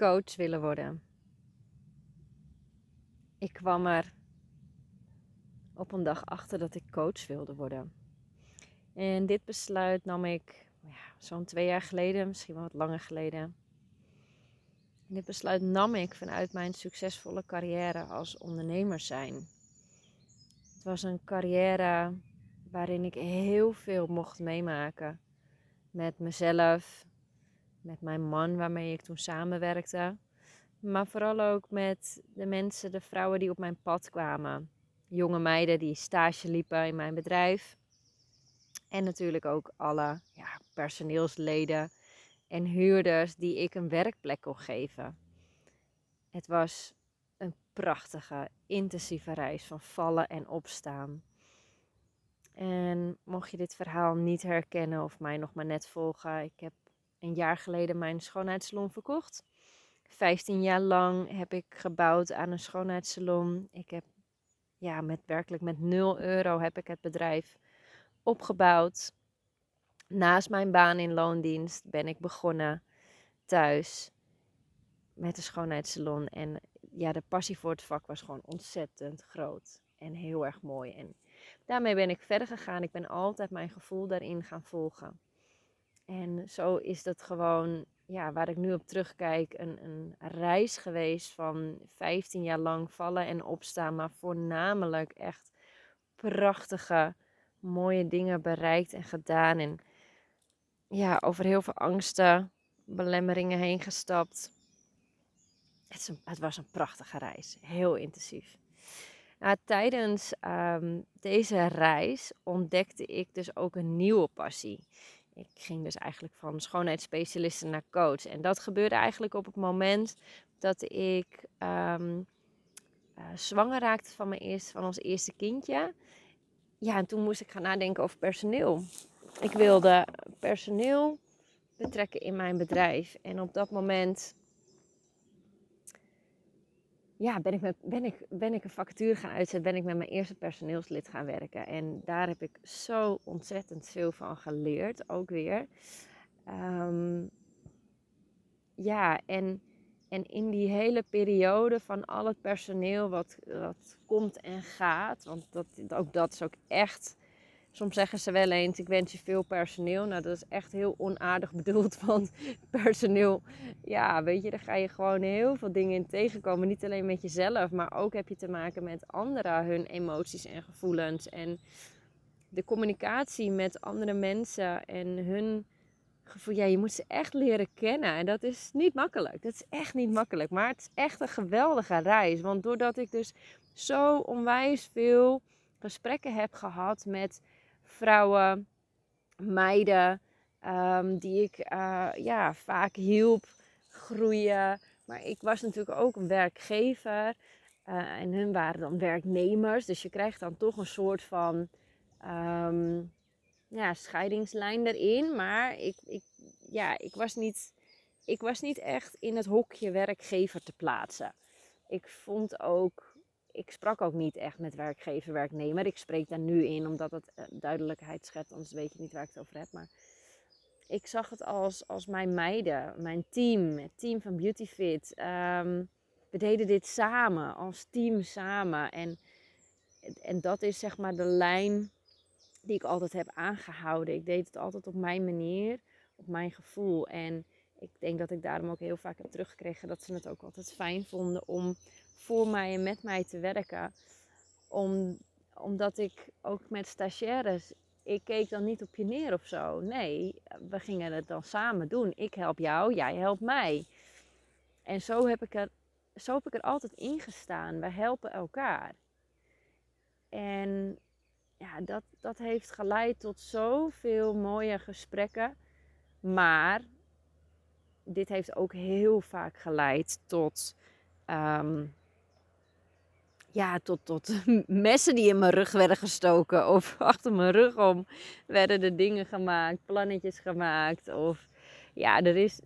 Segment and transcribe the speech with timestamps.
[0.00, 1.02] coach willen worden.
[3.38, 4.12] Ik kwam er
[5.74, 7.92] op een dag achter dat ik coach wilde worden.
[8.94, 13.54] En dit besluit nam ik ja, zo'n twee jaar geleden, misschien wel wat langer geleden.
[15.06, 19.34] dit besluit nam ik vanuit mijn succesvolle carrière als ondernemer zijn.
[20.74, 22.14] Het was een carrière
[22.70, 25.20] waarin ik heel veel mocht meemaken.
[25.90, 27.06] Met mezelf,
[27.82, 30.16] met mijn man waarmee ik toen samenwerkte.
[30.80, 34.70] Maar vooral ook met de mensen, de vrouwen die op mijn pad kwamen.
[35.06, 37.76] Jonge meiden die stage liepen in mijn bedrijf.
[38.88, 41.90] En natuurlijk ook alle ja, personeelsleden
[42.46, 45.18] en huurders die ik een werkplek kon geven.
[46.30, 46.94] Het was
[47.36, 51.22] een prachtige, intensieve reis van vallen en opstaan.
[52.54, 56.72] En mocht je dit verhaal niet herkennen of mij nog maar net volgen, ik heb
[57.20, 59.44] een jaar geleden mijn schoonheidssalon verkocht.
[60.02, 63.68] 15 jaar lang heb ik gebouwd aan een schoonheidssalon.
[63.70, 64.04] Ik heb
[64.78, 67.58] ja, met werkelijk met 0 euro heb ik het bedrijf
[68.22, 69.12] opgebouwd.
[70.08, 72.82] Naast mijn baan in loondienst ben ik begonnen
[73.44, 74.10] thuis
[75.12, 76.26] met de schoonheidssalon.
[76.26, 80.92] En ja, de passie voor het vak was gewoon ontzettend groot en heel erg mooi.
[80.92, 81.14] En
[81.64, 82.82] daarmee ben ik verder gegaan.
[82.82, 85.20] Ik ben altijd mijn gevoel daarin gaan volgen.
[86.10, 91.32] En zo is dat gewoon, ja, waar ik nu op terugkijk, een, een reis geweest
[91.32, 95.52] van 15 jaar lang vallen en opstaan, maar voornamelijk echt
[96.14, 97.14] prachtige,
[97.58, 99.58] mooie dingen bereikt en gedaan.
[99.58, 99.78] En
[100.88, 102.52] ja, over heel veel angsten,
[102.84, 104.50] belemmeringen heen gestapt.
[105.88, 108.56] Het, het was een prachtige reis, heel intensief.
[109.38, 114.88] Nou, tijdens um, deze reis ontdekte ik dus ook een nieuwe passie
[115.34, 118.26] ik ging dus eigenlijk van schoonheidsspecialiste naar coach.
[118.26, 120.16] En dat gebeurde eigenlijk op het moment
[120.58, 122.26] dat ik um,
[123.18, 125.94] uh, zwanger raakte van, mijn eerste, van ons eerste kindje.
[126.78, 128.82] Ja, en toen moest ik gaan nadenken over personeel.
[129.40, 130.06] Ik wilde
[130.38, 131.18] personeel
[131.76, 133.16] betrekken in mijn bedrijf.
[133.22, 134.34] En op dat moment
[137.20, 139.96] ja, ben ik, met, ben, ik, ben ik een vacature gaan uitzetten, ben ik met
[139.96, 141.66] mijn eerste personeelslid gaan werken.
[141.66, 145.66] En daar heb ik zo ontzettend veel van geleerd, ook weer.
[146.48, 147.30] Um,
[148.74, 149.62] ja, en,
[150.08, 155.46] en in die hele periode van al het personeel wat, wat komt en gaat, want
[155.50, 157.16] dat, ook dat is ook echt
[157.72, 160.06] Soms zeggen ze wel eens, ik wens je veel personeel.
[160.06, 162.30] Nou, dat is echt heel onaardig bedoeld, want
[162.70, 163.42] personeel,
[163.84, 166.68] ja, weet je, daar ga je gewoon heel veel dingen in tegenkomen.
[166.68, 170.62] Niet alleen met jezelf, maar ook heb je te maken met anderen, hun emoties en
[170.62, 171.28] gevoelens.
[171.28, 171.58] En
[172.48, 175.64] de communicatie met andere mensen en hun
[176.24, 178.14] gevoel, ja, je moet ze echt leren kennen.
[178.14, 179.42] En dat is niet makkelijk.
[179.42, 180.50] Dat is echt niet makkelijk.
[180.50, 182.40] Maar het is echt een geweldige reis.
[182.40, 183.32] Want doordat ik dus
[183.72, 185.42] zo onwijs veel
[185.78, 187.40] gesprekken heb gehad met
[188.00, 188.66] vrouwen,
[189.36, 190.20] meiden,
[190.66, 193.44] um, die ik uh, ja, vaak hielp
[193.88, 194.80] groeien.
[195.04, 197.34] Maar ik was natuurlijk ook een werkgever.
[197.86, 199.84] Uh, en hun waren dan werknemers.
[199.86, 201.68] Dus je krijgt dan toch een soort van
[202.26, 203.12] um,
[203.68, 205.36] ja, scheidingslijn erin.
[205.36, 206.22] Maar ik, ik,
[206.70, 207.72] ja, ik, was niet,
[208.24, 211.34] ik was niet echt in het hokje werkgever te plaatsen.
[211.86, 213.09] Ik vond ook
[213.52, 215.86] ik sprak ook niet echt met werkgever, werknemer.
[215.86, 219.22] Ik spreek daar nu in omdat het eh, duidelijkheid schetst, anders weet je niet waar
[219.22, 219.68] ik het over heb.
[219.72, 219.88] Maar
[220.88, 225.18] ik zag het als, als mijn meiden, mijn team, het team van Beautyfit.
[225.18, 225.88] Um,
[226.30, 228.90] we deden dit samen, als team samen.
[228.90, 229.18] En,
[230.22, 231.90] en dat is zeg maar de lijn
[232.62, 234.14] die ik altijd heb aangehouden.
[234.14, 235.80] Ik deed het altijd op mijn manier,
[236.16, 237.06] op mijn gevoel.
[237.06, 237.44] En
[237.78, 240.72] ik denk dat ik daarom ook heel vaak heb teruggekregen dat ze het ook altijd
[240.72, 241.76] fijn vonden om
[242.20, 243.92] voor mij en met mij te werken.
[244.68, 245.18] Om,
[245.54, 247.72] omdat ik ook met stagiaires,
[248.02, 249.80] ik keek dan niet op je neer of zo.
[249.80, 250.34] Nee,
[250.70, 252.12] we gingen het dan samen doen.
[252.14, 253.86] Ik help jou, jij helpt mij.
[254.82, 255.68] En zo heb ik er,
[256.14, 257.80] zo heb ik er altijd in gestaan.
[257.80, 258.94] We helpen elkaar.
[260.28, 260.98] En
[261.56, 265.56] ja, dat, dat heeft geleid tot zoveel mooie gesprekken.
[266.20, 266.80] Maar
[268.04, 270.74] dit heeft ook heel vaak geleid tot
[271.26, 271.94] um,
[273.52, 274.32] ja, tot, tot
[274.66, 276.68] messen die in mijn rug werden gestoken.
[276.68, 278.06] Of achter mijn rug om
[278.46, 281.08] werden er dingen gemaakt, plannetjes gemaakt.
[281.08, 281.48] Of
[281.94, 282.60] ja, er is.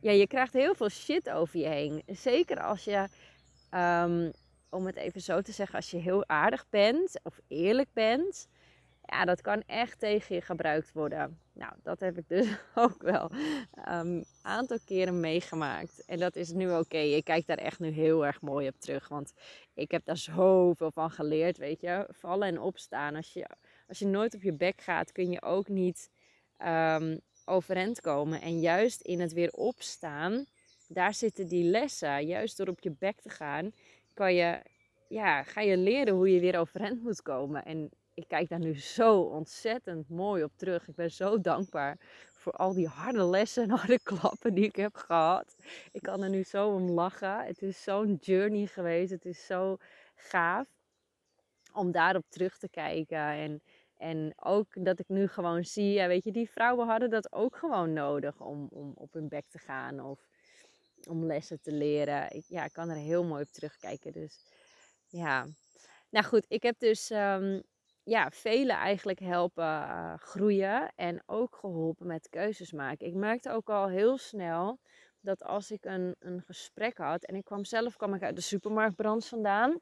[0.00, 2.02] Ja, je krijgt heel veel shit over je heen.
[2.06, 3.06] Zeker als je,
[3.70, 4.32] um,
[4.70, 8.48] om het even zo te zeggen, als je heel aardig bent of eerlijk bent.
[9.06, 11.38] Ja, dat kan echt tegen je gebruikt worden.
[11.52, 13.30] Nou, dat heb ik dus ook wel
[13.72, 16.04] een um, aantal keren meegemaakt.
[16.04, 16.96] En dat is nu oké.
[16.96, 19.08] Ik kijk daar echt nu heel erg mooi op terug.
[19.08, 19.32] Want
[19.74, 22.06] ik heb daar zoveel van geleerd, weet je.
[22.10, 23.16] Vallen en opstaan.
[23.16, 23.46] Als je,
[23.88, 26.10] als je nooit op je bek gaat, kun je ook niet
[26.58, 28.40] um, overeind komen.
[28.40, 30.44] En juist in het weer opstaan,
[30.88, 32.26] daar zitten die lessen.
[32.26, 33.72] Juist door op je bek te gaan,
[34.14, 34.62] kan je,
[35.08, 37.64] ja, ga je leren hoe je weer overeind moet komen.
[37.64, 40.88] En ik kijk daar nu zo ontzettend mooi op terug.
[40.88, 41.98] Ik ben zo dankbaar
[42.32, 45.56] voor al die harde lessen en harde klappen die ik heb gehad.
[45.92, 47.44] Ik kan er nu zo om lachen.
[47.44, 49.10] Het is zo'n journey geweest.
[49.10, 49.76] Het is zo
[50.14, 50.66] gaaf
[51.72, 53.18] om daarop terug te kijken.
[53.18, 53.62] En,
[53.96, 57.56] en ook dat ik nu gewoon zie, ja, weet je, die vrouwen hadden dat ook
[57.56, 60.28] gewoon nodig om, om op hun bek te gaan of
[61.08, 62.30] om lessen te leren.
[62.30, 64.12] Ik, ja, ik kan er heel mooi op terugkijken.
[64.12, 64.44] Dus
[65.08, 65.46] ja.
[66.10, 67.62] Nou goed, ik heb dus um,
[68.06, 73.06] ja, velen eigenlijk helpen uh, groeien en ook geholpen met keuzes maken.
[73.06, 74.78] Ik merkte ook al heel snel
[75.20, 78.42] dat als ik een, een gesprek had en ik kwam zelf kwam ik uit de
[78.42, 79.80] supermarktbranche vandaan.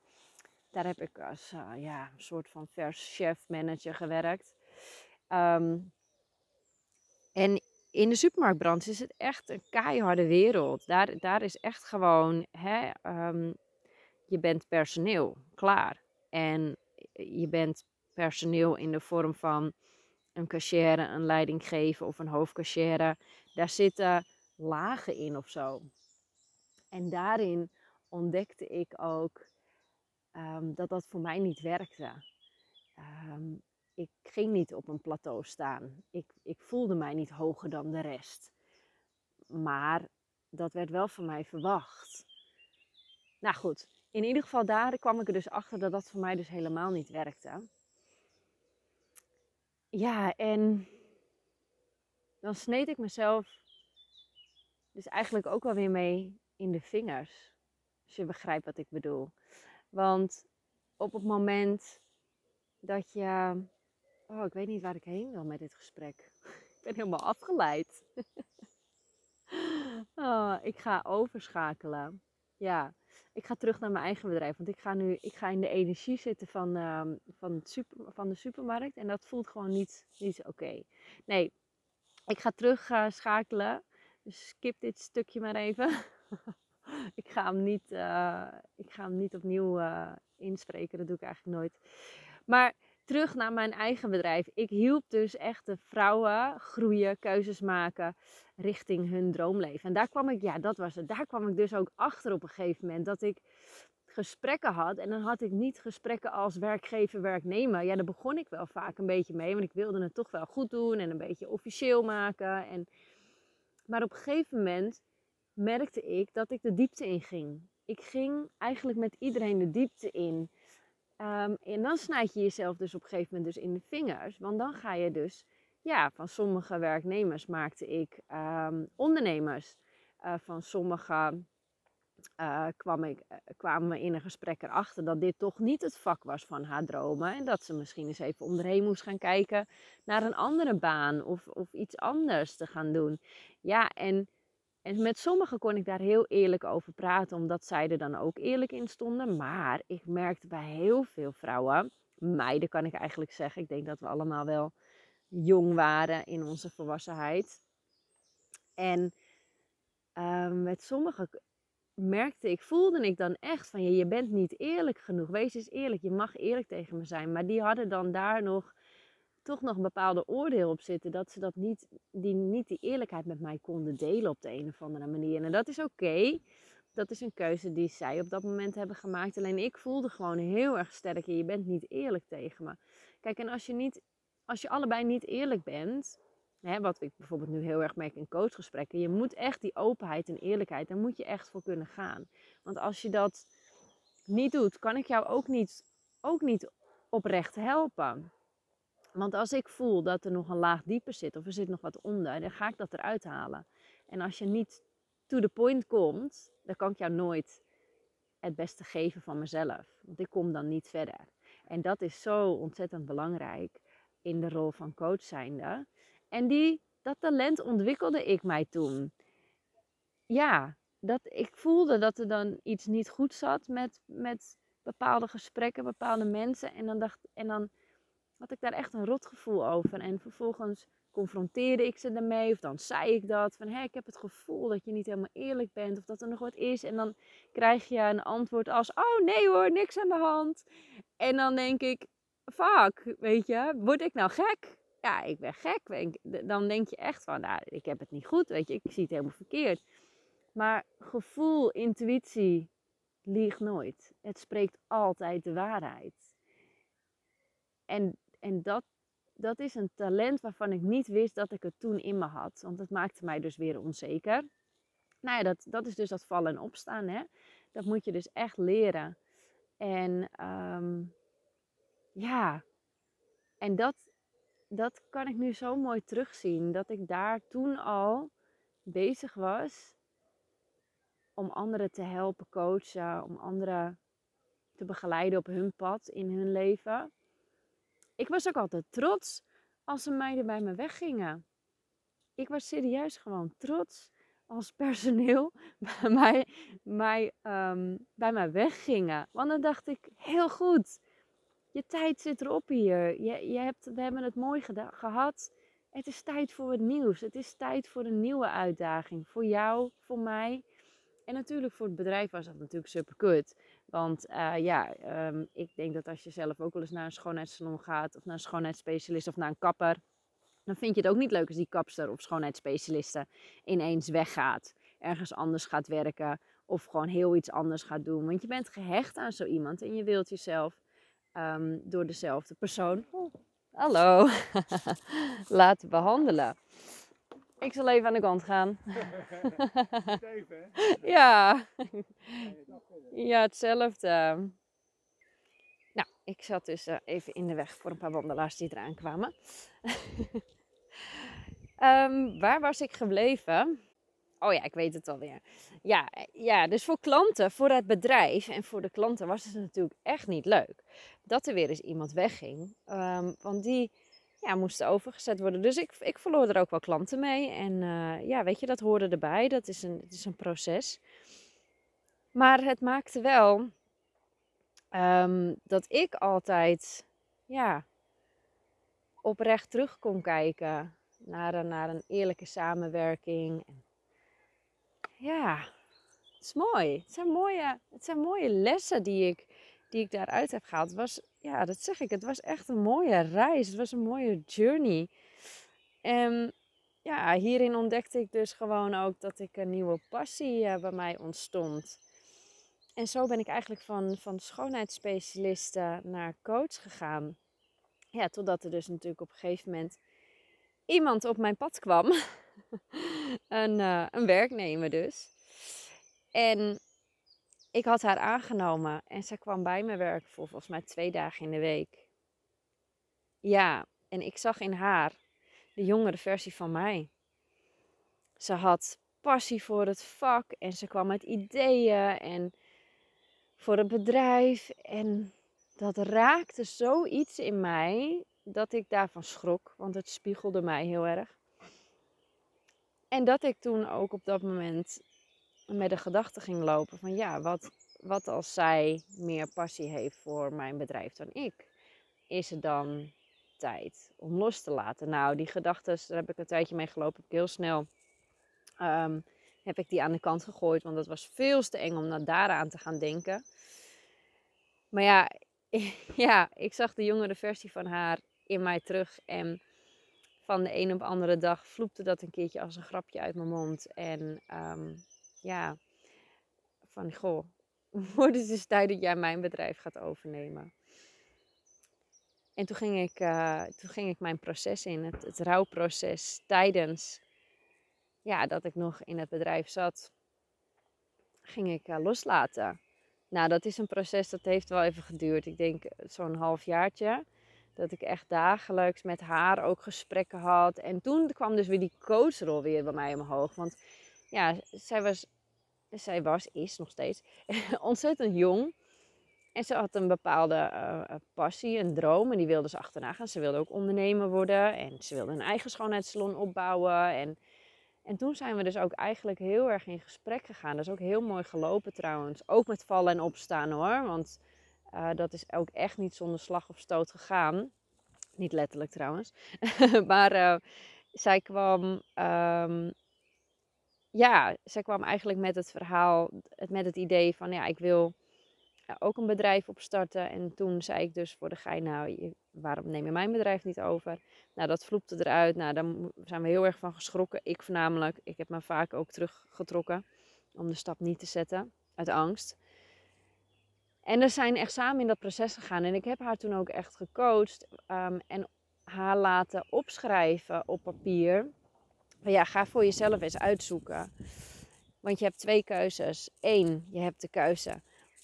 [0.71, 4.55] Daar heb ik als uh, ja, een soort van vers chef manager gewerkt.
[5.29, 5.93] Um,
[7.33, 7.61] en
[7.91, 10.87] in de supermarktbranche is het echt een keiharde wereld.
[10.87, 13.55] Daar, daar is echt gewoon, hè, um,
[14.27, 16.01] je bent personeel, klaar.
[16.31, 16.77] En
[17.13, 19.73] je bent personeel in de vorm van
[20.33, 23.17] een cashier, een leidinggever of een hoofdcashier.
[23.55, 24.25] Daar zitten
[24.57, 25.83] lagen in of zo.
[26.89, 27.71] En daarin
[28.09, 29.47] ontdekte ik ook
[30.33, 32.25] um, dat dat voor mij niet werkte.
[33.29, 33.63] Um,
[33.95, 36.03] ik ging niet op een plateau staan.
[36.11, 38.53] Ik, ik voelde mij niet hoger dan de rest.
[39.47, 40.09] Maar
[40.49, 42.25] dat werd wel van mij verwacht.
[43.39, 46.35] Nou goed, in ieder geval daar kwam ik er dus achter dat dat voor mij
[46.35, 47.69] dus helemaal niet werkte.
[49.97, 50.89] Ja, en
[52.39, 53.59] dan sneed ik mezelf
[54.91, 57.55] dus eigenlijk ook wel weer mee in de vingers.
[58.05, 59.33] Als je begrijpt wat ik bedoel.
[59.89, 60.47] Want
[60.97, 62.01] op het moment
[62.79, 63.63] dat je.
[64.27, 66.19] Oh, ik weet niet waar ik heen wil met dit gesprek.
[66.77, 68.05] ik ben helemaal afgeleid.
[70.15, 72.23] oh, ik ga overschakelen.
[72.57, 72.95] Ja,
[73.35, 74.57] ik ga terug naar mijn eigen bedrijf.
[74.57, 77.03] Want ik ga nu ik ga in de energie zitten van, uh,
[77.39, 78.97] van, super, van de supermarkt.
[78.97, 80.83] En dat voelt gewoon niet, niet oké.
[81.25, 81.53] Nee,
[82.27, 83.83] ik ga terug uh, schakelen.
[84.23, 85.89] Dus skip dit stukje maar even.
[87.21, 90.99] ik, ga hem niet, uh, ik ga hem niet opnieuw uh, inspreken.
[90.99, 91.79] Dat doe ik eigenlijk nooit.
[92.45, 94.49] Maar terug naar mijn eigen bedrijf.
[94.55, 98.17] Ik hielp dus echt de vrouwen groeien, keuzes maken
[98.57, 99.89] richting hun droomleven.
[99.89, 101.09] En daar kwam ik, ja, dat was het.
[101.09, 103.39] Daar kwam ik dus ook achter op een gegeven moment dat ik
[104.07, 104.99] gesprekken had.
[104.99, 107.85] En dan had ik niet gesprekken als werkgever, werknemer.
[107.85, 110.45] Ja, daar begon ik wel vaak een beetje mee, want ik wilde het toch wel
[110.47, 112.67] goed doen en een beetje officieel maken.
[112.67, 112.87] En...
[113.87, 115.03] Maar op een gegeven moment
[115.53, 117.61] merkte ik dat ik de diepte in ging.
[117.85, 120.51] Ik ging eigenlijk met iedereen de diepte in.
[121.17, 124.39] Um, en dan snijd je jezelf dus op een gegeven moment dus in de vingers.
[124.39, 125.45] Want dan ga je dus,
[125.83, 129.77] ja, van sommige werknemers maakte ik um, ondernemers.
[130.25, 131.45] Uh, van sommige
[132.41, 135.97] uh, kwam ik, uh, kwamen we in een gesprek erachter dat dit toch niet het
[135.97, 137.35] vak was van haar dromen.
[137.35, 139.69] En dat ze misschien eens even om moest gaan kijken
[140.05, 143.21] naar een andere baan of, of iets anders te gaan doen.
[143.61, 144.29] Ja, en
[144.85, 148.39] en met sommigen kon ik daar heel eerlijk over praten, omdat zij er dan ook
[148.39, 149.37] eerlijk in stonden.
[149.37, 154.01] Maar ik merkte bij heel veel vrouwen, meiden kan ik eigenlijk zeggen, ik denk dat
[154.01, 154.73] we allemaal wel
[155.29, 157.63] jong waren in onze volwassenheid.
[158.75, 159.15] En
[160.15, 161.29] uh, met sommigen
[161.95, 165.29] merkte ik, voelde ik dan echt van je, je bent niet eerlijk genoeg.
[165.29, 167.33] Wees eens eerlijk, je mag eerlijk tegen me zijn.
[167.33, 168.73] Maar die hadden dan daar nog
[169.45, 171.11] toch nog een bepaalde oordeel op zitten.
[171.11, 174.69] Dat ze dat niet, die, niet die eerlijkheid met mij konden delen op de een
[174.69, 175.45] of andere manier.
[175.45, 176.39] En dat is oké.
[176.93, 179.37] Dat is een keuze die zij op dat moment hebben gemaakt.
[179.37, 181.27] Alleen ik voelde gewoon heel erg sterk.
[181.27, 182.77] Je bent niet eerlijk tegen me.
[183.21, 184.01] Kijk, en als je, niet,
[184.45, 186.19] als je allebei niet eerlijk bent.
[186.61, 188.99] Hè, wat ik bijvoorbeeld nu heel erg merk in coachgesprekken.
[188.99, 190.89] Je moet echt die openheid en eerlijkheid.
[190.89, 192.29] Daar moet je echt voor kunnen gaan.
[192.63, 193.45] Want als je dat
[194.25, 195.85] niet doet, kan ik jou ook niet,
[196.21, 196.71] ook niet
[197.09, 198.33] oprecht helpen.
[199.17, 201.81] Want als ik voel dat er nog een laag dieper zit of er zit nog
[201.81, 203.67] wat onder, dan ga ik dat eruit halen.
[204.07, 204.85] En als je niet
[205.27, 207.65] to the point komt, dan kan ik jou nooit
[208.39, 209.99] het beste geven van mezelf.
[210.01, 211.29] Want ik kom dan niet verder.
[211.65, 213.79] En dat is zo ontzettend belangrijk
[214.23, 215.87] in de rol van coach zijnde.
[216.29, 219.13] En die, dat talent ontwikkelde ik mij toen.
[220.27, 225.85] Ja, dat, ik voelde dat er dan iets niet goed zat met, met bepaalde gesprekken,
[225.85, 226.75] bepaalde mensen.
[226.75, 227.71] En dan dacht en dan
[228.45, 230.01] had ik daar echt een rotgevoel over.
[230.01, 232.53] En vervolgens confronteerde ik ze ermee.
[232.53, 233.57] Of dan zei ik dat.
[233.57, 235.99] Van hé, ik heb het gevoel dat je niet helemaal eerlijk bent.
[235.99, 236.83] Of dat er nog wat is.
[236.83, 237.15] En dan
[237.53, 240.65] krijg je een antwoord als: Oh nee hoor, niks aan de hand.
[241.17, 242.07] En dan denk ik:
[242.45, 244.77] Fuck, weet je, word ik nou gek?
[245.01, 246.19] Ja, ik ben gek.
[246.23, 248.49] Dan denk je echt van: Nou, ik heb het niet goed.
[248.49, 249.83] Weet je, ik zie het helemaal verkeerd.
[250.53, 252.71] Maar gevoel, intuïtie,
[253.23, 254.13] liegt nooit.
[254.21, 256.35] Het spreekt altijd de waarheid.
[257.85, 258.85] En, en dat,
[259.35, 262.61] dat is een talent waarvan ik niet wist dat ik het toen in me had.
[262.61, 264.49] Want het maakte mij dus weer onzeker.
[265.21, 267.09] Nou ja, dat, dat is dus dat vallen en opstaan.
[267.09, 267.23] Hè?
[267.73, 269.19] Dat moet je dus echt leren.
[269.77, 271.03] En ehm,
[272.13, 272.65] ja,
[273.59, 274.13] en dat,
[274.69, 276.73] dat kan ik nu zo mooi terugzien.
[276.73, 278.31] Dat ik daar toen al
[278.83, 279.95] bezig was
[281.35, 283.99] om anderen te helpen coachen, om anderen
[284.73, 287.13] te begeleiden op hun pad in hun leven.
[288.15, 289.43] Ik was ook altijd trots
[289.85, 291.47] als de meiden bij me weggingen.
[292.35, 294.11] Ik was serieus gewoon trots
[294.47, 295.53] als personeel
[296.01, 296.47] bij mij,
[296.83, 299.29] mij, um, bij mij weggingen.
[299.33, 300.99] Want dan dacht ik, heel goed,
[301.71, 303.23] je tijd zit erop hier.
[303.23, 305.53] Je, je hebt, we hebben het mooi gehad.
[305.91, 307.21] Het is tijd voor het nieuws.
[307.21, 309.29] Het is tijd voor een nieuwe uitdaging.
[309.29, 310.63] Voor jou, voor mij.
[311.25, 313.55] En natuurlijk voor het bedrijf was dat natuurlijk super kut.
[313.85, 314.97] Want uh, ja,
[315.29, 318.25] um, ik denk dat als je zelf ook wel eens naar een schoonheidssalon gaat, of
[318.25, 319.97] naar een schoonheidsspecialist of naar een kapper,
[320.65, 323.27] dan vind je het ook niet leuk als die kapster of schoonheidsspecialiste
[323.65, 328.27] ineens weggaat, ergens anders gaat werken of gewoon heel iets anders gaat doen.
[328.27, 330.79] Want je bent gehecht aan zo iemand en je wilt jezelf
[331.33, 333.35] um, door dezelfde persoon, oh,
[333.71, 334.29] hallo,
[335.49, 336.57] laten behandelen.
[337.59, 338.79] Ik zal even aan de kant gaan.
[340.35, 340.95] even, hè?
[341.17, 341.67] ja.
[343.11, 344.09] Ja, hetzelfde.
[345.93, 348.95] Nou, ik zat dus uh, even in de weg voor een paar wandelaars die eraan
[348.95, 349.35] kwamen.
[351.83, 353.81] um, waar was ik gebleven?
[354.39, 355.41] Oh ja, ik weet het alweer.
[355.83, 359.99] Ja, ja, dus voor klanten, voor het bedrijf en voor de klanten was het natuurlijk
[360.03, 360.85] echt niet leuk
[361.23, 362.77] dat er weer eens iemand wegging.
[362.87, 363.91] Um, want die
[364.45, 365.63] ja, moesten overgezet worden.
[365.63, 367.51] Dus ik, ik verloor er ook wel klanten mee.
[367.51, 369.49] En uh, ja, weet je, dat hoorde erbij.
[369.49, 371.01] Dat is een, het is een proces.
[372.31, 373.69] Maar het maakte wel
[374.91, 377.05] um, dat ik altijd
[377.45, 377.87] ja,
[379.21, 383.65] oprecht terug kon kijken naar een, naar een eerlijke samenwerking.
[385.13, 386.99] Ja, het is mooi.
[386.99, 389.47] Het zijn mooie, het zijn mooie lessen die ik,
[389.95, 390.93] die ik daaruit heb gehaald.
[390.93, 393.67] Was, ja, dat zeg ik, het was echt een mooie reis.
[393.67, 395.09] Het was een mooie journey.
[396.01, 396.53] En
[397.03, 401.19] ja, hierin ontdekte ik dus gewoon ook dat ik een nieuwe passie uh, bij mij
[401.19, 401.99] ontstond.
[402.95, 407.37] En zo ben ik eigenlijk van, van schoonheidsspecialiste naar coach gegaan.
[408.11, 409.99] Ja, totdat er dus natuurlijk op een gegeven moment
[410.85, 412.07] iemand op mijn pad kwam.
[413.49, 415.29] een, uh, een werknemer dus.
[416.31, 416.81] En
[417.75, 421.45] ik had haar aangenomen en zij kwam bij me werken voor volgens mij twee dagen
[421.45, 422.07] in de week.
[423.41, 425.13] Ja, en ik zag in haar
[425.73, 427.09] de jongere versie van mij.
[428.37, 432.53] Ze had passie voor het vak en ze kwam met ideeën en
[433.57, 434.71] voor het bedrijf.
[434.71, 435.33] En
[435.77, 441.39] dat raakte zoiets in mij dat ik daarvan schrok, want het spiegelde mij heel erg.
[443.09, 445.01] En dat ik toen ook op dat moment
[445.67, 450.53] met de gedachte ging lopen van ja, wat, wat als zij meer passie heeft voor
[450.53, 451.69] mijn bedrijf dan ik?
[452.27, 453.13] Is het dan
[453.57, 455.09] tijd om los te laten?
[455.09, 457.87] Nou, die gedachten, daar heb ik een tijdje mee gelopen, ik heel snel
[458.81, 459.25] um,
[459.63, 462.25] heb ik die aan de kant gegooid, want dat was veel te eng om naar
[462.25, 463.45] daaraan te gaan denken.
[464.89, 465.31] Maar ja,
[466.27, 469.63] ja, ik zag de jongere versie van haar in mij terug en
[470.45, 473.35] van de een op de andere dag vloepte dat een keertje als een grapje uit
[473.35, 473.93] mijn mond.
[473.93, 475.05] En um,
[475.45, 475.77] ja,
[476.93, 477.45] van goh,
[478.15, 480.73] wordt het dus tijd dat jij mijn bedrijf gaat overnemen.
[482.55, 487.21] En toen ging ik, uh, toen ging ik mijn proces in, het, het rouwproces tijdens
[488.23, 490.13] ja, dat ik nog in het bedrijf zat,
[491.41, 492.81] ging ik uh, loslaten.
[493.29, 495.47] Nou, dat is een proces dat heeft wel even geduurd.
[495.47, 497.25] Ik denk eh, zo'n halfjaartje.
[497.75, 500.79] Dat ik echt dagelijks met haar ook gesprekken had.
[500.79, 503.55] En toen kwam dus weer die coachrol weer bij mij omhoog.
[503.55, 503.83] Want
[504.35, 505.27] ja, zij was,
[505.91, 507.23] zij was, is nog steeds,
[507.81, 508.75] ontzettend jong.
[509.53, 512.33] En ze had een bepaalde uh, passie, een droom.
[512.33, 513.29] En die wilde ze achterna gaan.
[513.29, 514.77] Ze wilde ook ondernemer worden.
[514.77, 517.15] En ze wilde een eigen schoonheidssalon opbouwen.
[517.15, 517.39] En
[518.03, 520.77] en toen zijn we dus ook eigenlijk heel erg in gesprek gegaan.
[520.77, 522.43] Dat is ook heel mooi gelopen trouwens.
[522.47, 524.03] Ook met vallen en opstaan hoor.
[524.07, 524.39] Want
[524.95, 527.71] uh, dat is ook echt niet zonder slag of stoot gegaan.
[528.35, 529.33] Niet letterlijk trouwens.
[530.07, 530.61] maar
[531.13, 532.93] zij kwam, um,
[534.17, 536.31] ja, zij kwam eigenlijk met het verhaal,
[536.69, 538.15] met het idee van ja, ik wil
[538.99, 540.31] ook een bedrijf opstarten.
[540.31, 543.81] En toen zei ik dus voor de gein, nou, waarom neem je mijn bedrijf niet
[543.81, 544.19] over?
[544.55, 545.57] Nou, dat vloepte eruit.
[545.57, 545.85] Nou, daar
[546.25, 547.41] zijn we heel erg van geschrokken.
[547.43, 548.21] Ik voornamelijk.
[548.23, 550.07] Ik heb me vaak ook teruggetrokken
[550.53, 552.57] om de stap niet te zetten uit angst.
[554.01, 555.85] En we zijn echt samen in dat proces gegaan.
[555.85, 558.49] En ik heb haar toen ook echt gecoacht um, en
[558.85, 561.51] haar laten opschrijven op papier.
[562.27, 564.13] Ja, ga voor jezelf eens uitzoeken.
[565.01, 566.31] Want je hebt twee keuzes.
[566.41, 567.83] Eén, je hebt de keuze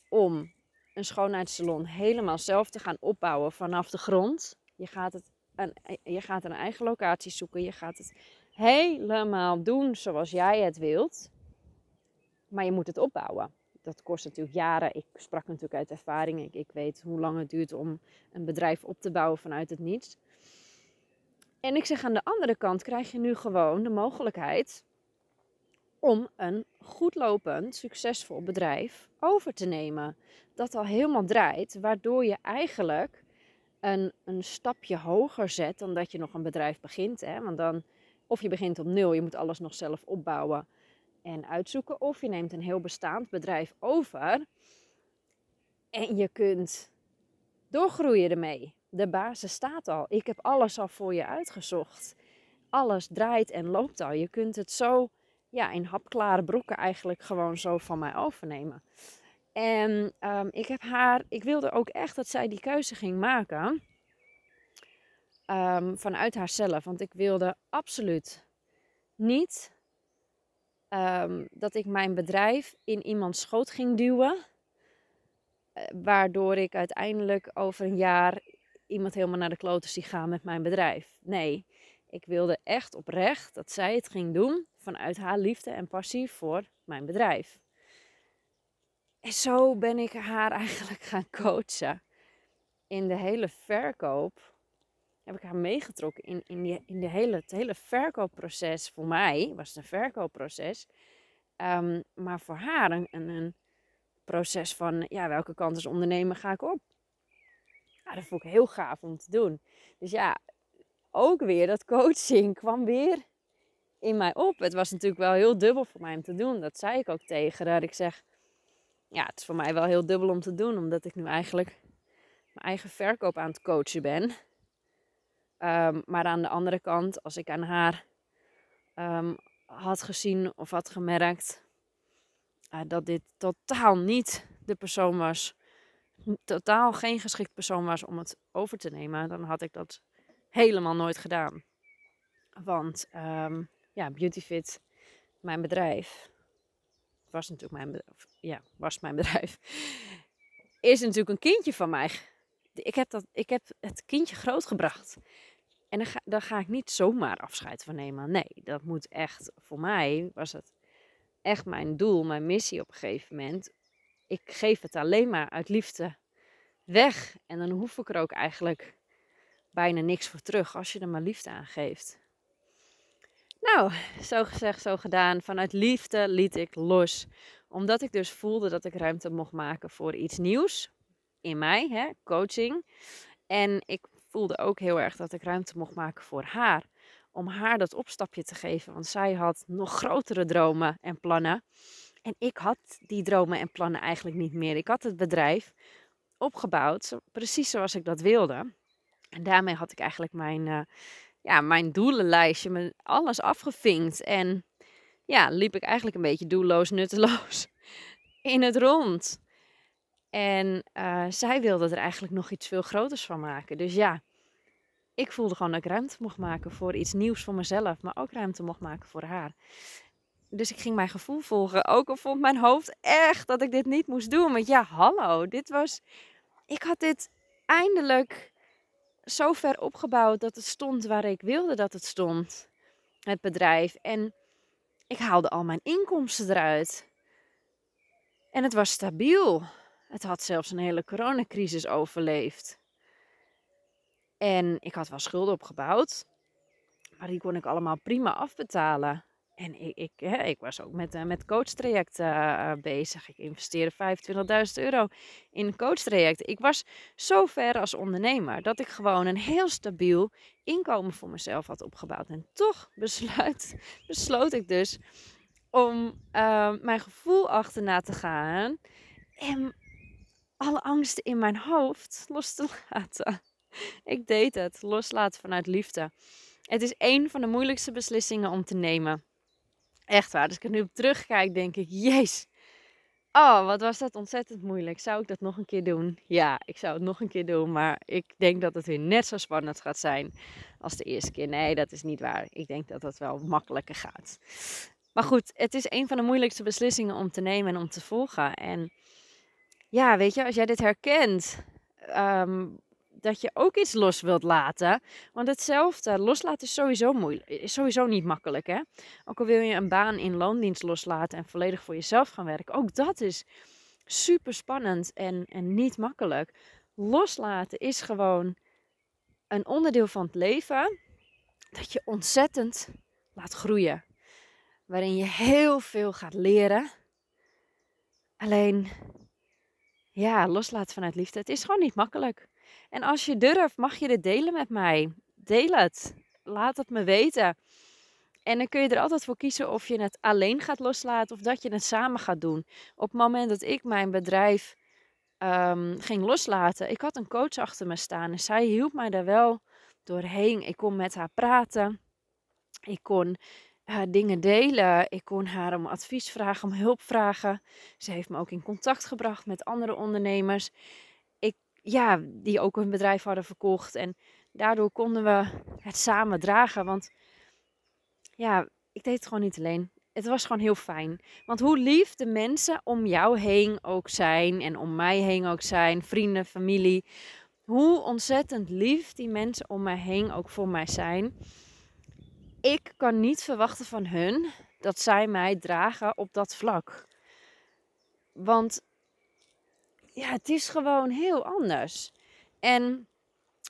[0.09, 0.53] om
[0.95, 4.57] een schoonheidssalon helemaal zelf te gaan opbouwen vanaf de grond.
[4.75, 7.63] Je gaat, het een, je gaat een eigen locatie zoeken.
[7.63, 8.13] Je gaat het
[8.51, 11.31] helemaal doen zoals jij het wilt.
[12.49, 13.55] Maar je moet het opbouwen.
[13.83, 14.95] Dat kost natuurlijk jaren.
[14.95, 16.41] Ik sprak natuurlijk uit ervaring.
[16.41, 18.01] Ik, ik weet hoe lang het duurt om
[18.33, 20.17] een bedrijf op te bouwen vanuit het niets.
[21.61, 24.85] En ik zeg aan de andere kant krijg je nu gewoon de mogelijkheid
[25.99, 30.17] om een goed lopend, succesvol bedrijf over te nemen.
[30.55, 33.25] Dat al helemaal draait, waardoor je eigenlijk
[33.81, 37.21] een, een stapje hoger zet dan dat je nog een bedrijf begint.
[37.21, 37.41] Hè?
[37.41, 37.83] Want dan,
[38.27, 40.67] of je begint op nul, je moet alles nog zelf opbouwen
[41.23, 42.01] en uitzoeken.
[42.01, 44.47] Of je neemt een heel bestaand bedrijf over
[45.91, 46.91] en je kunt
[47.69, 48.75] doorgroeien ermee.
[48.93, 50.07] De basis staat al.
[50.09, 52.15] Ik heb alles al voor je uitgezocht.
[52.71, 54.13] Alles draait en loopt al.
[54.13, 55.11] Je kunt het zo
[55.49, 58.83] ja, in hapklare brokken eigenlijk gewoon zo van mij overnemen.
[59.53, 63.83] En um, ik heb haar, ik wilde ook echt dat zij die keuze ging maken.
[65.47, 66.85] Um, vanuit haarzelf.
[66.85, 68.47] Want ik wilde absoluut
[69.15, 69.77] niet
[70.89, 74.37] um, dat ik mijn bedrijf in iemands schoot ging duwen.
[75.75, 78.43] Uh, waardoor ik uiteindelijk over een jaar
[78.91, 81.15] iemand helemaal naar de kloten zie gaan met mijn bedrijf.
[81.19, 81.67] Nee,
[82.09, 86.69] ik wilde echt oprecht dat zij het ging doen vanuit haar liefde en passie voor
[86.85, 87.59] mijn bedrijf.
[89.21, 92.03] En zo ben ik haar eigenlijk gaan coachen.
[92.87, 94.55] In de hele verkoop
[95.23, 98.89] heb ik haar meegetrokken in, in, die, in de hele, het hele verkoopproces.
[98.89, 100.87] Voor mij was het een verkoopproces.
[101.57, 103.55] Um, maar voor haar een, een, een,
[104.25, 106.81] proces van ja, welke kant als ondernemer ga ik op.
[108.11, 109.61] Ja, dat vond ik heel gaaf om te doen.
[109.99, 110.39] Dus ja,
[111.11, 113.25] ook weer dat coaching kwam weer
[113.99, 114.59] in mij op.
[114.59, 116.61] Het was natuurlijk wel heel dubbel voor mij om te doen.
[116.61, 117.83] Dat zei ik ook tegen haar.
[117.83, 118.23] Ik zeg,
[119.09, 121.81] ja, het is voor mij wel heel dubbel om te doen, omdat ik nu eigenlijk
[122.53, 124.23] mijn eigen verkoop aan het coachen ben.
[125.59, 128.05] Um, maar aan de andere kant, als ik aan haar
[128.95, 131.65] um, had gezien of had gemerkt
[132.75, 135.55] uh, dat dit totaal niet de persoon was,
[136.45, 140.01] totaal geen geschikt persoon was om het over te nemen, dan had ik dat
[140.49, 141.63] helemaal nooit gedaan.
[142.65, 144.81] Want um, ja, Beautyfit,
[145.41, 146.31] mijn bedrijf,
[147.31, 149.59] was natuurlijk mijn bedrijf, ja, was mijn bedrijf,
[150.81, 152.11] is natuurlijk een kindje van mij.
[152.73, 155.17] Ik heb, dat, ik heb het kindje grootgebracht.
[155.89, 158.31] En daar ga, daar ga ik niet zomaar afscheid van nemen.
[158.31, 160.73] Nee, dat moet echt, voor mij was het
[161.43, 163.73] echt mijn doel, mijn missie op een gegeven moment.
[164.31, 166.17] Ik geef het alleen maar uit liefde
[166.85, 167.37] weg.
[167.47, 168.99] En dan hoef ik er ook eigenlijk
[169.71, 172.19] bijna niks voor terug als je er maar liefde aan geeft.
[173.61, 175.43] Nou, zo gezegd, zo gedaan.
[175.43, 177.27] Vanuit liefde liet ik los.
[177.69, 180.91] Omdat ik dus voelde dat ik ruimte mocht maken voor iets nieuws.
[181.41, 182.85] In mij, hè, coaching.
[183.47, 186.85] En ik voelde ook heel erg dat ik ruimte mocht maken voor haar.
[187.33, 188.93] Om haar dat opstapje te geven.
[188.93, 191.65] Want zij had nog grotere dromen en plannen.
[192.23, 194.77] En ik had die dromen en plannen eigenlijk niet meer.
[194.77, 195.73] Ik had het bedrijf
[196.39, 198.73] opgebouwd, precies zoals ik dat wilde.
[199.31, 200.81] En daarmee had ik eigenlijk mijn, uh,
[201.41, 204.23] ja, mijn doelenlijstje, mijn, alles afgevinkt.
[204.23, 204.65] En
[205.25, 207.67] ja, liep ik eigenlijk een beetje doelloos, nutteloos
[208.43, 209.41] in het rond.
[210.31, 213.77] En uh, zij wilde er eigenlijk nog iets veel groters van maken.
[213.77, 214.23] Dus ja,
[215.15, 218.33] ik voelde gewoon dat ik ruimte mocht maken voor iets nieuws voor mezelf, maar ook
[218.33, 219.53] ruimte mocht maken voor haar.
[220.51, 221.87] Dus ik ging mijn gevoel volgen.
[221.87, 224.53] Ook al vond mijn hoofd echt dat ik dit niet moest doen.
[224.53, 226.01] Want ja, hallo, dit was.
[226.67, 227.31] Ik had dit
[227.67, 228.53] eindelijk
[229.25, 232.69] zo ver opgebouwd dat het stond waar ik wilde dat het stond.
[233.21, 233.95] Het bedrijf.
[233.95, 234.35] En
[235.07, 237.09] ik haalde al mijn inkomsten eruit.
[238.51, 239.63] En het was stabiel.
[240.09, 242.79] Het had zelfs een hele coronacrisis overleefd.
[244.39, 246.25] En ik had wel schulden opgebouwd.
[247.19, 249.25] Maar die kon ik allemaal prima afbetalen.
[249.61, 253.29] En ik, ik, hè, ik was ook met, uh, met coachtrajecten uh, bezig.
[253.29, 255.07] Ik investeerde 25.000 euro
[255.51, 256.49] in een coachtraject.
[256.49, 256.85] Ik was
[257.17, 260.31] zo ver als ondernemer dat ik gewoon een heel stabiel
[260.65, 262.29] inkomen voor mezelf had opgebouwd.
[262.29, 264.99] En toch besluit, besloot ik dus
[265.71, 268.79] om uh, mijn gevoel achterna te gaan
[269.37, 269.75] en
[270.57, 273.41] alle angsten in mijn hoofd los te laten.
[274.05, 276.11] Ik deed het, loslaten vanuit liefde.
[276.63, 279.25] Het is een van de moeilijkste beslissingen om te nemen.
[280.11, 280.49] Echt waar.
[280.49, 282.45] Dus ik er nu op terugkijk, denk ik, jeez.
[283.33, 285.01] Oh, wat was dat ontzettend moeilijk.
[285.01, 286.19] Zou ik dat nog een keer doen?
[286.27, 287.73] Ja, ik zou het nog een keer doen.
[287.73, 290.33] Maar ik denk dat het weer net zo spannend gaat zijn
[290.79, 291.49] als de eerste keer.
[291.49, 292.47] Nee, dat is niet waar.
[292.49, 294.39] Ik denk dat het wel makkelijker gaat.
[295.13, 298.01] Maar goed, het is een van de moeilijkste beslissingen om te nemen en om te
[298.01, 298.55] volgen.
[298.55, 298.93] En
[299.89, 301.65] ja, weet je, als jij dit herkent,
[301.97, 302.67] ehm,
[303.23, 305.03] dat je ook iets los wilt laten.
[305.33, 307.49] Want hetzelfde, loslaten is sowieso moeilijk.
[307.49, 308.81] Is sowieso niet makkelijk, hè?
[309.25, 312.75] Ook al wil je een baan in loondienst loslaten en volledig voor jezelf gaan werken.
[312.75, 313.45] Ook dat is
[314.05, 316.55] super spannend en, en niet makkelijk.
[316.95, 318.57] Loslaten is gewoon
[319.49, 320.99] een onderdeel van het leven
[321.71, 322.89] dat je ontzettend
[323.33, 324.05] laat groeien.
[324.87, 326.91] Waarin je heel veel gaat leren.
[328.37, 328.89] Alleen,
[330.11, 331.39] ja, loslaten vanuit liefde.
[331.39, 332.49] Het is gewoon niet makkelijk.
[332.91, 335.13] En als je durft, mag je dit delen met mij.
[335.35, 336.15] Deel het.
[336.43, 337.57] Laat het me weten.
[338.43, 341.43] En dan kun je er altijd voor kiezen of je het alleen gaat loslaten of
[341.43, 342.67] dat je het samen gaat doen.
[342.95, 344.75] Op het moment dat ik mijn bedrijf
[345.39, 349.25] um, ging loslaten, ik had een coach achter me staan en zij hielp mij daar
[349.25, 349.61] wel
[350.05, 350.63] doorheen.
[350.63, 352.01] Ik kon met haar praten.
[352.81, 353.37] Ik kon
[353.87, 355.07] uh, dingen delen.
[355.09, 357.63] Ik kon haar om advies vragen, om hulp vragen.
[357.99, 360.71] Ze heeft me ook in contact gebracht met andere ondernemers
[361.83, 363.95] ja, die ook hun bedrijf hadden verkocht.
[363.95, 364.17] En
[364.53, 365.45] daardoor konden we
[365.81, 366.85] het samen dragen.
[366.85, 367.11] Want
[368.35, 369.91] ja, ik deed het gewoon niet alleen.
[370.13, 371.21] Het was gewoon heel fijn.
[371.47, 375.63] Want hoe lief de mensen om jou heen ook zijn en om mij heen ook
[375.63, 377.05] zijn, vrienden, familie.
[377.61, 381.37] Hoe ontzettend lief die mensen om mij heen ook voor mij zijn.
[382.61, 387.07] Ik kan niet verwachten van hun dat zij mij dragen op dat vlak.
[388.33, 388.81] Want
[390.13, 392.13] ja, het is gewoon heel anders.
[392.61, 393.09] En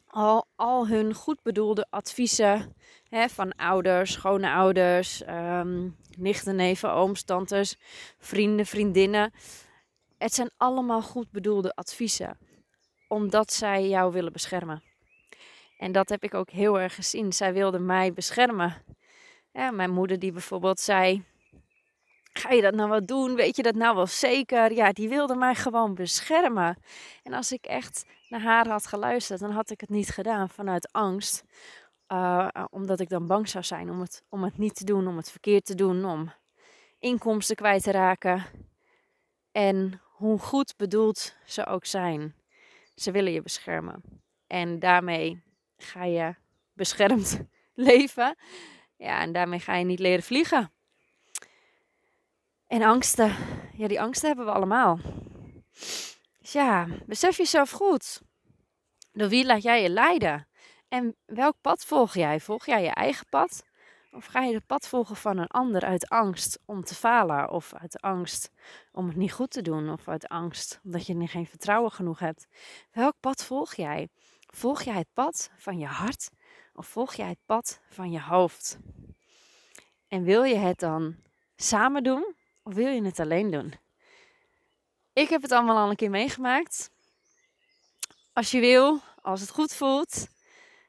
[0.06, 2.74] al, al hun goed bedoelde adviezen
[3.08, 7.78] hè, van ouders, schone ouders, um, nichten, neven, ooms, tantes,
[8.18, 9.32] vrienden, vriendinnen.
[10.18, 12.38] Het zijn allemaal goed bedoelde adviezen,
[13.08, 14.82] omdat zij jou willen beschermen.
[15.78, 17.32] En dat heb ik ook heel erg gezien.
[17.32, 18.84] Zij wilden mij beschermen.
[19.52, 21.24] Mijn moeder die bijvoorbeeld zei,
[22.32, 23.34] Ga je dat nou wel doen?
[23.34, 24.72] Weet je dat nou wel zeker?
[24.72, 26.76] Ja, die wilde mij gewoon beschermen.
[27.22, 30.92] En als ik echt naar haar had geluisterd, dan had ik het niet gedaan vanuit
[30.92, 31.44] angst.
[32.08, 35.16] Uh, omdat ik dan bang zou zijn om het, om het niet te doen, om
[35.16, 36.32] het verkeerd te doen, om
[36.98, 38.44] inkomsten kwijt te raken.
[39.52, 42.34] En hoe goed bedoeld ze ook zijn,
[42.94, 44.02] ze willen je beschermen.
[44.46, 45.42] En daarmee
[45.76, 46.34] ga je
[46.72, 47.40] beschermd
[47.74, 48.36] leven.
[48.96, 50.72] Ja, en daarmee ga je niet leren vliegen.
[52.70, 53.36] En angsten,
[53.76, 54.98] ja, die angsten hebben we allemaal.
[56.38, 58.20] Dus ja, besef jezelf goed.
[59.12, 60.48] Door wie laat jij je leiden?
[60.88, 62.40] En welk pad volg jij?
[62.40, 63.64] Volg jij je eigen pad?
[64.12, 67.50] Of ga je het pad volgen van een ander uit angst om te falen?
[67.50, 68.50] Of uit angst
[68.92, 69.90] om het niet goed te doen?
[69.90, 72.46] Of uit angst omdat je geen vertrouwen genoeg hebt?
[72.92, 74.08] Welk pad volg jij?
[74.46, 76.30] Volg jij het pad van je hart?
[76.74, 78.78] Of volg jij het pad van je hoofd?
[80.08, 81.16] En wil je het dan
[81.56, 82.38] samen doen?
[82.74, 83.74] Wil je het alleen doen?
[85.12, 86.90] Ik heb het allemaal al een keer meegemaakt.
[88.32, 90.28] Als je wil, als het goed voelt,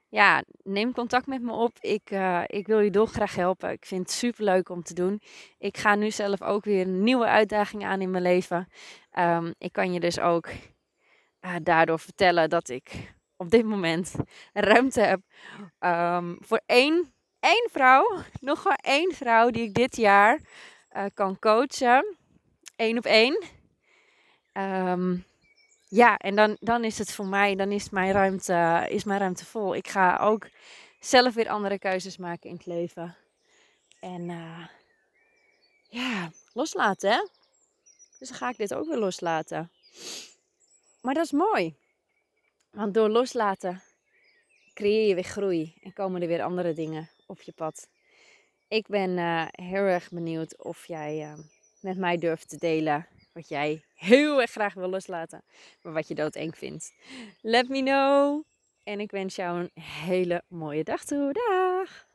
[0.10, 1.78] ja, neem contact met me op.
[1.80, 3.72] Ik, uh, ik wil je dolgraag helpen.
[3.72, 5.22] Ik vind het super leuk om te doen.
[5.58, 8.68] Ik ga nu zelf ook weer een nieuwe uitdaging aan in mijn leven.
[9.20, 10.48] Um, ik kan je dus ook
[11.42, 14.16] uh, daardoor vertellen dat ik op dit moment
[14.54, 15.22] ruimte heb
[15.80, 18.22] um, voor één, één vrouw.
[18.40, 20.40] Nog maar één vrouw die ik dit jaar
[20.96, 22.18] uh, kan coachen.
[22.76, 23.44] één op één.
[24.54, 25.26] Um,
[25.88, 29.46] ja, en dan, dan is het voor mij, dan is mijn, ruimte, is mijn ruimte
[29.46, 29.76] vol.
[29.76, 30.50] Ik ga ook
[31.00, 33.16] zelf weer andere keuzes maken in het leven.
[34.00, 34.68] En uh,
[35.90, 37.28] ja, loslaten hè.
[38.20, 39.72] Dus dan ga ik dit ook weer loslaten.
[41.02, 41.76] Maar dat is mooi.
[42.72, 43.84] Want door loslaten
[44.74, 47.90] creëer je weer groei en komen er weer andere dingen op je pad.
[48.72, 51.34] Ik ben uh, heel erg benieuwd of jij uh,
[51.82, 55.44] met mij durft te delen wat jij heel erg graag wil loslaten,
[55.82, 56.94] maar wat je doodeng vindt.
[57.42, 58.44] Let me know.
[58.84, 61.34] En ik wens jou een hele mooie dag toe.
[61.34, 62.11] Dag!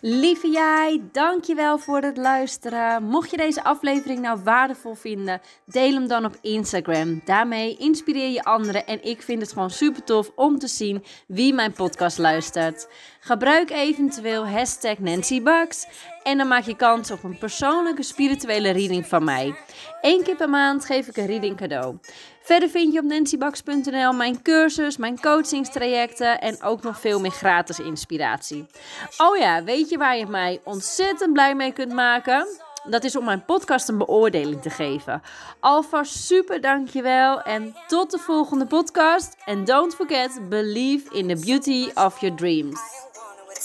[0.00, 3.02] Lieve jij, dankjewel voor het luisteren.
[3.02, 7.20] Mocht je deze aflevering nou waardevol vinden, deel hem dan op Instagram.
[7.24, 11.54] Daarmee inspireer je anderen en ik vind het gewoon super tof om te zien wie
[11.54, 12.88] mijn podcast luistert.
[13.20, 15.42] Gebruik eventueel hashtag Nancy
[16.22, 19.54] en dan maak je kans op een persoonlijke spirituele reading van mij.
[20.00, 21.98] Eén keer per maand geef ik een reading cadeau.
[22.46, 27.78] Verder vind je op nancybax.nl mijn cursus, mijn coachingstrajecten en ook nog veel meer gratis
[27.78, 28.66] inspiratie.
[29.18, 32.46] Oh ja, weet je waar je mij ontzettend blij mee kunt maken?
[32.84, 35.22] Dat is om mijn podcast een beoordeling te geven.
[35.60, 39.36] Alvast super dankjewel en tot de volgende podcast.
[39.44, 42.80] And don't forget, believe in the beauty of your dreams.